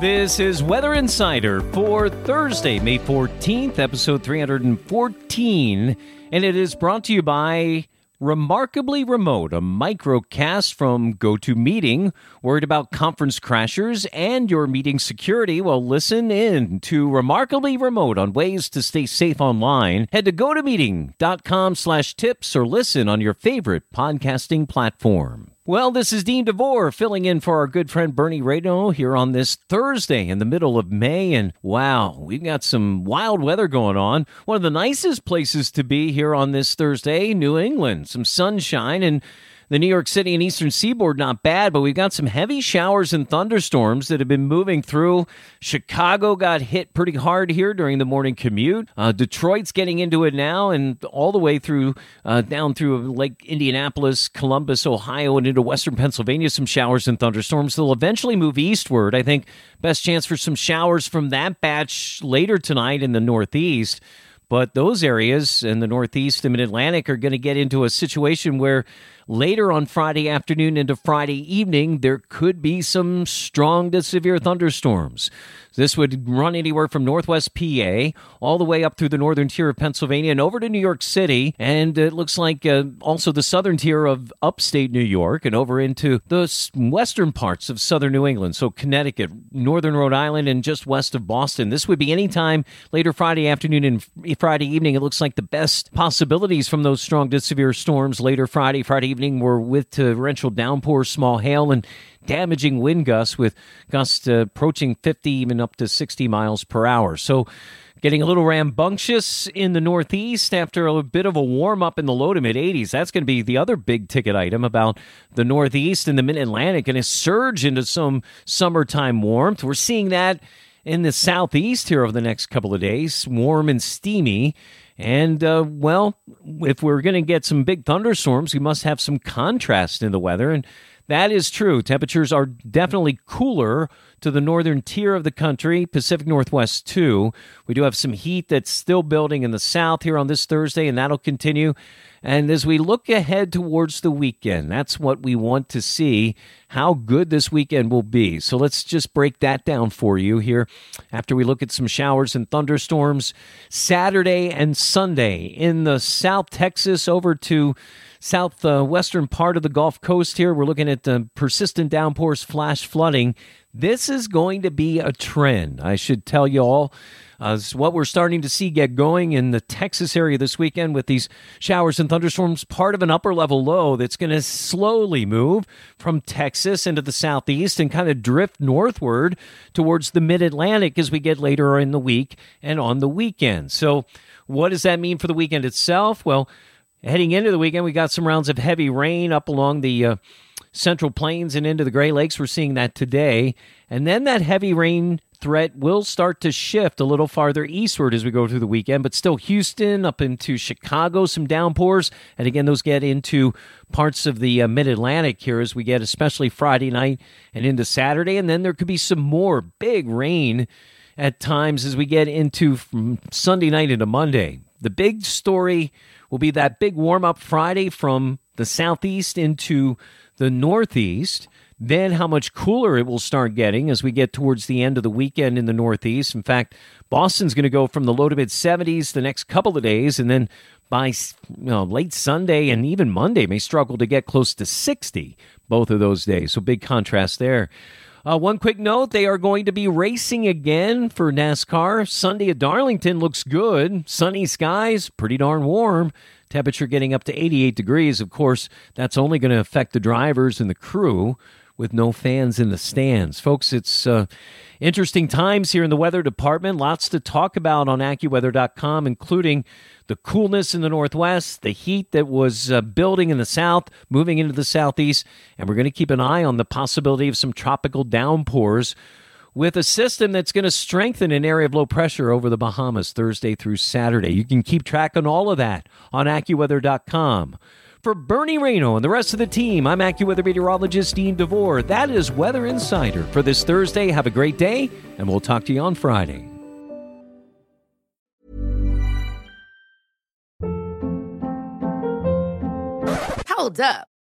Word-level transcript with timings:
This 0.00 0.38
is 0.38 0.62
Weather 0.62 0.94
Insider 0.94 1.60
for 1.72 2.08
Thursday, 2.08 2.78
May 2.78 3.00
14th, 3.00 3.80
episode 3.80 4.22
314, 4.22 5.96
and 6.30 6.44
it 6.44 6.54
is 6.54 6.76
brought 6.76 7.02
to 7.04 7.12
you 7.12 7.20
by 7.20 7.88
Remarkably 8.20 9.02
Remote, 9.02 9.52
a 9.52 9.60
microcast 9.60 10.74
from 10.74 11.14
GoToMeeting. 11.14 12.12
Worried 12.42 12.62
about 12.62 12.92
conference 12.92 13.40
crashers 13.40 14.06
and 14.12 14.48
your 14.48 14.68
meeting 14.68 15.00
security? 15.00 15.60
Well, 15.60 15.84
listen 15.84 16.30
in 16.30 16.78
to 16.80 17.10
Remarkably 17.10 17.76
Remote 17.76 18.18
on 18.18 18.32
ways 18.32 18.70
to 18.70 18.82
stay 18.84 19.04
safe 19.04 19.40
online. 19.40 20.06
Head 20.12 20.26
to 20.26 20.32
gotomeeting.com 20.32 21.74
slash 21.74 22.14
tips 22.14 22.54
or 22.54 22.64
listen 22.64 23.08
on 23.08 23.20
your 23.20 23.34
favorite 23.34 23.82
podcasting 23.92 24.68
platform. 24.68 25.50
Well, 25.68 25.90
this 25.90 26.14
is 26.14 26.24
Dean 26.24 26.46
DeVore 26.46 26.90
filling 26.90 27.26
in 27.26 27.40
for 27.40 27.58
our 27.58 27.66
good 27.66 27.90
friend 27.90 28.16
Bernie 28.16 28.40
Rayno 28.40 28.94
here 28.94 29.14
on 29.14 29.32
this 29.32 29.56
Thursday 29.68 30.26
in 30.26 30.38
the 30.38 30.46
middle 30.46 30.78
of 30.78 30.90
May. 30.90 31.34
And 31.34 31.52
wow, 31.60 32.16
we've 32.18 32.42
got 32.42 32.64
some 32.64 33.04
wild 33.04 33.42
weather 33.42 33.68
going 33.68 33.98
on. 33.98 34.26
One 34.46 34.56
of 34.56 34.62
the 34.62 34.70
nicest 34.70 35.26
places 35.26 35.70
to 35.72 35.84
be 35.84 36.10
here 36.10 36.34
on 36.34 36.52
this 36.52 36.74
Thursday, 36.74 37.34
New 37.34 37.58
England. 37.58 38.08
Some 38.08 38.24
sunshine 38.24 39.02
and 39.02 39.22
the 39.68 39.78
New 39.78 39.86
York 39.86 40.08
City 40.08 40.34
and 40.34 40.42
Eastern 40.42 40.70
Seaboard, 40.70 41.18
not 41.18 41.42
bad, 41.42 41.72
but 41.72 41.80
we've 41.80 41.94
got 41.94 42.12
some 42.12 42.26
heavy 42.26 42.60
showers 42.60 43.12
and 43.12 43.28
thunderstorms 43.28 44.08
that 44.08 44.20
have 44.20 44.28
been 44.28 44.46
moving 44.46 44.82
through. 44.82 45.26
Chicago 45.60 46.36
got 46.36 46.60
hit 46.62 46.94
pretty 46.94 47.12
hard 47.12 47.50
here 47.50 47.74
during 47.74 47.98
the 47.98 48.04
morning 48.04 48.34
commute. 48.34 48.88
Uh, 48.96 49.12
Detroit's 49.12 49.72
getting 49.72 49.98
into 49.98 50.24
it 50.24 50.34
now, 50.34 50.70
and 50.70 51.02
all 51.04 51.32
the 51.32 51.38
way 51.38 51.58
through 51.58 51.94
uh, 52.24 52.40
down 52.40 52.74
through 52.74 53.12
Lake 53.12 53.44
Indianapolis, 53.44 54.28
Columbus, 54.28 54.86
Ohio, 54.86 55.36
and 55.36 55.46
into 55.46 55.62
western 55.62 55.96
Pennsylvania. 55.96 56.50
Some 56.50 56.66
showers 56.66 57.06
and 57.06 57.20
thunderstorms. 57.20 57.76
They'll 57.76 57.92
eventually 57.92 58.36
move 58.36 58.58
eastward. 58.58 59.14
I 59.14 59.22
think 59.22 59.46
best 59.80 60.02
chance 60.02 60.24
for 60.24 60.36
some 60.36 60.54
showers 60.54 61.06
from 61.06 61.30
that 61.30 61.60
batch 61.60 62.22
later 62.22 62.58
tonight 62.58 63.02
in 63.02 63.12
the 63.12 63.20
Northeast. 63.20 64.00
But 64.48 64.74
those 64.74 65.04
areas 65.04 65.62
in 65.62 65.80
the 65.80 65.86
Northeast 65.86 66.44
and 66.44 66.52
Mid 66.52 66.60
Atlantic 66.60 67.08
are 67.08 67.16
going 67.16 67.32
to 67.32 67.38
get 67.38 67.56
into 67.56 67.84
a 67.84 67.90
situation 67.90 68.58
where 68.58 68.84
Later 69.30 69.70
on 69.70 69.84
Friday 69.84 70.26
afternoon 70.26 70.78
into 70.78 70.96
Friday 70.96 71.54
evening, 71.54 71.98
there 71.98 72.22
could 72.30 72.62
be 72.62 72.80
some 72.80 73.26
strong 73.26 73.90
to 73.90 74.02
severe 74.02 74.38
thunderstorms. 74.38 75.30
This 75.78 75.96
would 75.96 76.28
run 76.28 76.56
anywhere 76.56 76.88
from 76.88 77.04
northwest 77.04 77.54
PA 77.54 78.10
all 78.40 78.58
the 78.58 78.64
way 78.64 78.82
up 78.82 78.96
through 78.96 79.10
the 79.10 79.16
northern 79.16 79.46
tier 79.46 79.68
of 79.68 79.76
Pennsylvania 79.76 80.32
and 80.32 80.40
over 80.40 80.58
to 80.58 80.68
New 80.68 80.80
York 80.80 81.04
City. 81.04 81.54
And 81.56 81.96
it 81.96 82.12
looks 82.12 82.36
like 82.36 82.66
uh, 82.66 82.82
also 83.00 83.30
the 83.30 83.44
southern 83.44 83.76
tier 83.76 84.04
of 84.04 84.32
upstate 84.42 84.90
New 84.90 84.98
York 84.98 85.44
and 85.44 85.54
over 85.54 85.80
into 85.80 86.20
the 86.26 86.52
western 86.74 87.30
parts 87.30 87.70
of 87.70 87.80
southern 87.80 88.12
New 88.12 88.26
England. 88.26 88.56
So 88.56 88.70
Connecticut, 88.70 89.30
northern 89.52 89.96
Rhode 89.96 90.12
Island, 90.12 90.48
and 90.48 90.64
just 90.64 90.84
west 90.84 91.14
of 91.14 91.28
Boston. 91.28 91.68
This 91.68 91.86
would 91.86 92.00
be 92.00 92.10
anytime 92.10 92.64
later 92.90 93.12
Friday 93.12 93.46
afternoon 93.46 93.84
and 93.84 94.36
Friday 94.40 94.66
evening. 94.66 94.96
It 94.96 95.00
looks 95.00 95.20
like 95.20 95.36
the 95.36 95.42
best 95.42 95.92
possibilities 95.94 96.66
from 96.68 96.82
those 96.82 97.00
strong 97.00 97.30
to 97.30 97.40
severe 97.40 97.72
storms 97.72 98.18
later 98.18 98.48
Friday, 98.48 98.82
Friday 98.82 99.06
evening 99.06 99.38
were 99.38 99.60
with 99.60 99.92
torrential 99.92 100.50
downpours, 100.50 101.08
small 101.08 101.38
hail, 101.38 101.70
and 101.70 101.86
damaging 102.28 102.78
wind 102.78 103.06
gusts 103.06 103.36
with 103.36 103.56
gusts 103.90 104.28
approaching 104.28 104.94
50, 105.02 105.30
even 105.30 105.60
up 105.60 105.74
to 105.76 105.88
60 105.88 106.28
miles 106.28 106.62
per 106.62 106.86
hour. 106.86 107.16
So, 107.16 107.48
getting 108.00 108.22
a 108.22 108.26
little 108.26 108.44
rambunctious 108.44 109.48
in 109.48 109.72
the 109.72 109.80
Northeast 109.80 110.54
after 110.54 110.86
a 110.86 111.02
bit 111.02 111.26
of 111.26 111.34
a 111.34 111.42
warm 111.42 111.82
up 111.82 111.98
in 111.98 112.06
the 112.06 112.12
low 112.12 112.32
to 112.32 112.40
mid 112.40 112.54
80s. 112.54 112.90
That's 112.90 113.10
going 113.10 113.22
to 113.22 113.26
be 113.26 113.42
the 113.42 113.56
other 113.56 113.76
big 113.76 114.08
ticket 114.08 114.36
item 114.36 114.62
about 114.62 114.98
the 115.34 115.44
Northeast 115.44 116.06
and 116.06 116.16
the 116.16 116.22
Mid 116.22 116.36
Atlantic 116.36 116.86
and 116.86 116.96
a 116.96 117.02
surge 117.02 117.64
into 117.64 117.84
some 117.84 118.22
summertime 118.44 119.20
warmth. 119.22 119.64
We're 119.64 119.74
seeing 119.74 120.10
that 120.10 120.40
in 120.84 121.02
the 121.02 121.12
Southeast 121.12 121.88
here 121.88 122.04
over 122.04 122.12
the 122.12 122.20
next 122.20 122.46
couple 122.46 122.72
of 122.72 122.80
days, 122.80 123.26
warm 123.26 123.68
and 123.68 123.82
steamy. 123.82 124.54
And, 124.96 125.44
uh, 125.44 125.64
well, 125.66 126.18
if 126.60 126.82
we're 126.82 127.02
going 127.02 127.14
to 127.14 127.22
get 127.22 127.44
some 127.44 127.62
big 127.62 127.84
thunderstorms, 127.84 128.52
we 128.52 128.60
must 128.60 128.82
have 128.82 129.00
some 129.00 129.18
contrast 129.18 130.02
in 130.02 130.12
the 130.12 130.18
weather. 130.18 130.50
And 130.50 130.66
that 131.08 131.32
is 131.32 131.50
true. 131.50 131.82
Temperatures 131.82 132.32
are 132.32 132.46
definitely 132.46 133.18
cooler 133.26 133.88
to 134.20 134.30
the 134.30 134.40
northern 134.40 134.82
tier 134.82 135.14
of 135.14 135.24
the 135.24 135.30
country, 135.30 135.86
Pacific 135.86 136.26
Northwest 136.26 136.86
too. 136.86 137.32
We 137.66 137.74
do 137.74 137.82
have 137.82 137.96
some 137.96 138.12
heat 138.12 138.48
that's 138.48 138.70
still 138.70 139.02
building 139.02 139.42
in 139.42 139.50
the 139.50 139.58
south 139.58 140.02
here 140.02 140.18
on 140.18 140.26
this 140.26 140.44
Thursday, 140.44 140.86
and 140.86 140.98
that'll 140.98 141.18
continue. 141.18 141.74
And 142.22 142.50
as 142.50 142.66
we 142.66 142.78
look 142.78 143.08
ahead 143.08 143.52
towards 143.52 144.00
the 144.00 144.10
weekend, 144.10 144.70
that's 144.70 144.98
what 144.98 145.22
we 145.22 145.36
want 145.36 145.68
to 145.70 145.80
see 145.80 146.34
how 146.68 146.94
good 146.94 147.30
this 147.30 147.52
weekend 147.52 147.90
will 147.90 148.02
be. 148.02 148.40
So 148.40 148.56
let's 148.56 148.82
just 148.82 149.14
break 149.14 149.38
that 149.38 149.64
down 149.64 149.90
for 149.90 150.18
you 150.18 150.38
here 150.40 150.68
after 151.12 151.36
we 151.36 151.44
look 151.44 151.62
at 151.62 151.70
some 151.72 151.86
showers 151.86 152.34
and 152.34 152.50
thunderstorms 152.50 153.32
Saturday 153.70 154.50
and 154.50 154.76
Sunday 154.76 155.44
in 155.44 155.84
the 155.84 156.00
South 156.00 156.50
Texas 156.50 157.08
over 157.08 157.34
to 157.36 157.74
southwestern 158.20 159.28
part 159.28 159.56
of 159.56 159.62
the 159.62 159.68
Gulf 159.68 160.00
Coast 160.00 160.36
here. 160.36 160.52
We're 160.52 160.64
looking 160.64 160.88
at 160.88 161.04
the 161.04 161.28
persistent 161.34 161.90
downpours, 161.90 162.42
flash 162.42 162.86
flooding. 162.86 163.34
This 163.72 164.08
is 164.08 164.28
going 164.28 164.62
to 164.62 164.70
be 164.70 164.98
a 164.98 165.12
trend. 165.12 165.80
I 165.80 165.96
should 165.96 166.26
tell 166.26 166.46
you 166.48 166.60
all. 166.60 166.92
Uh, 167.40 167.56
what 167.72 167.92
we're 167.92 168.04
starting 168.04 168.42
to 168.42 168.48
see 168.48 168.68
get 168.68 168.96
going 168.96 169.30
in 169.30 169.52
the 169.52 169.60
Texas 169.60 170.16
area 170.16 170.36
this 170.36 170.58
weekend 170.58 170.92
with 170.92 171.06
these 171.06 171.28
showers 171.60 172.00
and 172.00 172.10
thunderstorms, 172.10 172.64
part 172.64 172.96
of 172.96 173.02
an 173.02 173.12
upper 173.12 173.32
level 173.32 173.62
low 173.62 173.94
that's 173.94 174.16
going 174.16 174.30
to 174.30 174.42
slowly 174.42 175.24
move 175.24 175.64
from 175.96 176.20
Texas 176.20 176.84
into 176.84 177.00
the 177.00 177.12
southeast 177.12 177.78
and 177.78 177.92
kind 177.92 178.08
of 178.08 178.22
drift 178.22 178.58
northward 178.58 179.38
towards 179.72 180.10
the 180.10 180.20
mid 180.20 180.42
Atlantic 180.42 180.98
as 180.98 181.12
we 181.12 181.20
get 181.20 181.38
later 181.38 181.78
in 181.78 181.92
the 181.92 182.00
week 182.00 182.36
and 182.60 182.80
on 182.80 182.98
the 182.98 183.08
weekend. 183.08 183.70
So, 183.70 184.04
what 184.48 184.70
does 184.70 184.82
that 184.82 184.98
mean 184.98 185.18
for 185.18 185.28
the 185.28 185.34
weekend 185.34 185.64
itself? 185.64 186.24
Well, 186.24 186.48
Heading 187.04 187.30
into 187.30 187.52
the 187.52 187.58
weekend, 187.58 187.84
we 187.84 187.92
got 187.92 188.10
some 188.10 188.26
rounds 188.26 188.48
of 188.48 188.58
heavy 188.58 188.90
rain 188.90 189.32
up 189.32 189.48
along 189.48 189.82
the 189.82 190.04
uh, 190.04 190.16
central 190.72 191.12
plains 191.12 191.54
and 191.54 191.64
into 191.64 191.84
the 191.84 191.92
Great 191.92 192.12
Lakes. 192.12 192.40
We're 192.40 192.46
seeing 192.46 192.74
that 192.74 192.96
today. 192.96 193.54
And 193.88 194.04
then 194.04 194.24
that 194.24 194.42
heavy 194.42 194.74
rain 194.74 195.20
threat 195.40 195.76
will 195.76 196.02
start 196.02 196.40
to 196.40 196.50
shift 196.50 196.98
a 196.98 197.04
little 197.04 197.28
farther 197.28 197.64
eastward 197.64 198.14
as 198.14 198.24
we 198.24 198.32
go 198.32 198.48
through 198.48 198.58
the 198.58 198.66
weekend, 198.66 199.04
but 199.04 199.14
still 199.14 199.36
Houston 199.36 200.04
up 200.04 200.20
into 200.20 200.56
Chicago, 200.56 201.24
some 201.26 201.46
downpours. 201.46 202.10
And 202.36 202.48
again, 202.48 202.64
those 202.64 202.82
get 202.82 203.04
into 203.04 203.54
parts 203.92 204.26
of 204.26 204.40
the 204.40 204.62
uh, 204.62 204.66
mid 204.66 204.88
Atlantic 204.88 205.40
here 205.40 205.60
as 205.60 205.76
we 205.76 205.84
get 205.84 206.02
especially 206.02 206.48
Friday 206.48 206.90
night 206.90 207.20
and 207.54 207.64
into 207.64 207.84
Saturday. 207.84 208.36
And 208.38 208.50
then 208.50 208.64
there 208.64 208.74
could 208.74 208.88
be 208.88 208.96
some 208.96 209.20
more 209.20 209.60
big 209.60 210.08
rain 210.08 210.66
at 211.16 211.38
times 211.38 211.84
as 211.84 211.96
we 211.96 212.06
get 212.06 212.26
into 212.26 212.76
Sunday 213.30 213.70
night 213.70 213.92
into 213.92 214.06
Monday. 214.06 214.58
The 214.80 214.90
big 214.90 215.24
story 215.24 215.92
will 216.30 216.38
be 216.38 216.50
that 216.52 216.78
big 216.78 216.94
warm 216.94 217.24
up 217.24 217.38
Friday 217.38 217.88
from 217.88 218.38
the 218.56 218.66
southeast 218.66 219.38
into 219.38 219.96
the 220.36 220.50
northeast. 220.50 221.48
Then, 221.80 222.12
how 222.12 222.26
much 222.26 222.54
cooler 222.54 222.98
it 222.98 223.06
will 223.06 223.20
start 223.20 223.54
getting 223.54 223.88
as 223.88 224.02
we 224.02 224.10
get 224.10 224.32
towards 224.32 224.66
the 224.66 224.82
end 224.82 224.96
of 224.96 225.04
the 225.04 225.10
weekend 225.10 225.56
in 225.56 225.66
the 225.66 225.72
Northeast. 225.72 226.34
In 226.34 226.42
fact, 226.42 226.74
Boston's 227.08 227.54
going 227.54 227.62
to 227.62 227.70
go 227.70 227.86
from 227.86 228.02
the 228.02 228.12
low 228.12 228.28
to 228.28 228.34
mid 228.34 228.48
70s 228.48 229.12
the 229.12 229.20
next 229.20 229.44
couple 229.44 229.76
of 229.76 229.84
days, 229.84 230.18
and 230.18 230.28
then 230.28 230.48
by 230.90 231.06
you 231.06 231.14
know, 231.56 231.84
late 231.84 232.12
Sunday 232.12 232.70
and 232.70 232.84
even 232.84 233.10
Monday 233.10 233.46
may 233.46 233.60
struggle 233.60 233.96
to 233.96 234.06
get 234.06 234.26
close 234.26 234.54
to 234.54 234.66
60 234.66 235.36
both 235.68 235.90
of 235.90 236.00
those 236.00 236.24
days. 236.24 236.50
So, 236.50 236.60
big 236.60 236.80
contrast 236.80 237.38
there. 237.38 237.68
Uh, 238.26 238.38
one 238.38 238.58
quick 238.58 238.78
note 238.78 239.10
they 239.10 239.26
are 239.26 239.38
going 239.38 239.64
to 239.64 239.72
be 239.72 239.88
racing 239.88 240.46
again 240.46 241.08
for 241.08 241.32
NASCAR. 241.32 242.08
Sunday 242.08 242.50
at 242.50 242.58
Darlington 242.58 243.18
looks 243.18 243.42
good. 243.42 244.08
Sunny 244.08 244.46
skies, 244.46 245.10
pretty 245.10 245.36
darn 245.36 245.64
warm. 245.64 246.12
Temperature 246.48 246.86
getting 246.86 247.12
up 247.12 247.24
to 247.24 247.32
88 247.34 247.76
degrees. 247.76 248.20
Of 248.20 248.30
course, 248.30 248.68
that's 248.94 249.18
only 249.18 249.38
going 249.38 249.50
to 249.50 249.60
affect 249.60 249.92
the 249.92 250.00
drivers 250.00 250.60
and 250.60 250.68
the 250.68 250.74
crew. 250.74 251.36
With 251.78 251.92
no 251.94 252.12
fans 252.12 252.58
in 252.58 252.68
the 252.68 252.76
stands. 252.76 253.40
Folks, 253.40 253.72
it's 253.72 254.06
uh, 254.06 254.26
interesting 254.80 255.28
times 255.28 255.72
here 255.72 255.84
in 255.84 255.90
the 255.90 255.96
weather 255.96 256.22
department. 256.22 256.76
Lots 256.76 257.08
to 257.08 257.20
talk 257.20 257.56
about 257.56 257.88
on 257.88 258.00
AccuWeather.com, 258.00 259.06
including 259.06 259.64
the 260.08 260.16
coolness 260.16 260.74
in 260.74 260.80
the 260.80 260.88
northwest, 260.88 261.62
the 261.62 261.70
heat 261.70 262.10
that 262.10 262.26
was 262.26 262.70
uh, 262.70 262.80
building 262.80 263.30
in 263.30 263.38
the 263.38 263.46
south, 263.46 263.88
moving 264.10 264.38
into 264.38 264.52
the 264.52 264.64
southeast, 264.64 265.24
and 265.56 265.68
we're 265.68 265.74
going 265.74 265.84
to 265.84 265.90
keep 265.90 266.10
an 266.10 266.20
eye 266.20 266.44
on 266.44 266.56
the 266.56 266.64
possibility 266.64 267.28
of 267.28 267.36
some 267.36 267.52
tropical 267.52 268.04
downpours 268.04 268.94
with 269.54 269.76
a 269.76 269.82
system 269.82 270.32
that's 270.32 270.52
going 270.52 270.64
to 270.64 270.70
strengthen 270.70 271.30
an 271.30 271.44
area 271.44 271.66
of 271.66 271.74
low 271.74 271.86
pressure 271.86 272.30
over 272.30 272.48
the 272.48 272.58
Bahamas 272.58 273.12
Thursday 273.12 273.54
through 273.54 273.76
Saturday. 273.76 274.32
You 274.32 274.44
can 274.44 274.62
keep 274.62 274.84
track 274.84 275.16
on 275.16 275.26
all 275.26 275.50
of 275.50 275.58
that 275.58 275.88
on 276.12 276.26
AccuWeather.com. 276.26 277.56
For 278.02 278.14
Bernie 278.14 278.58
Rayno 278.58 278.94
and 278.94 279.04
the 279.04 279.08
rest 279.08 279.32
of 279.32 279.40
the 279.40 279.46
team, 279.46 279.84
I'm 279.84 279.98
AccuWeather 279.98 280.44
meteorologist 280.44 281.16
Dean 281.16 281.34
DeVore. 281.34 281.82
That 281.82 282.10
is 282.10 282.30
Weather 282.30 282.66
Insider 282.66 283.24
for 283.24 283.42
this 283.42 283.64
Thursday. 283.64 284.12
Have 284.12 284.26
a 284.26 284.30
great 284.30 284.56
day, 284.56 284.88
and 285.18 285.28
we'll 285.28 285.40
talk 285.40 285.64
to 285.64 285.72
you 285.72 285.80
on 285.80 285.96
Friday. 285.96 286.48
Hold 293.48 293.80
up. 293.80 294.06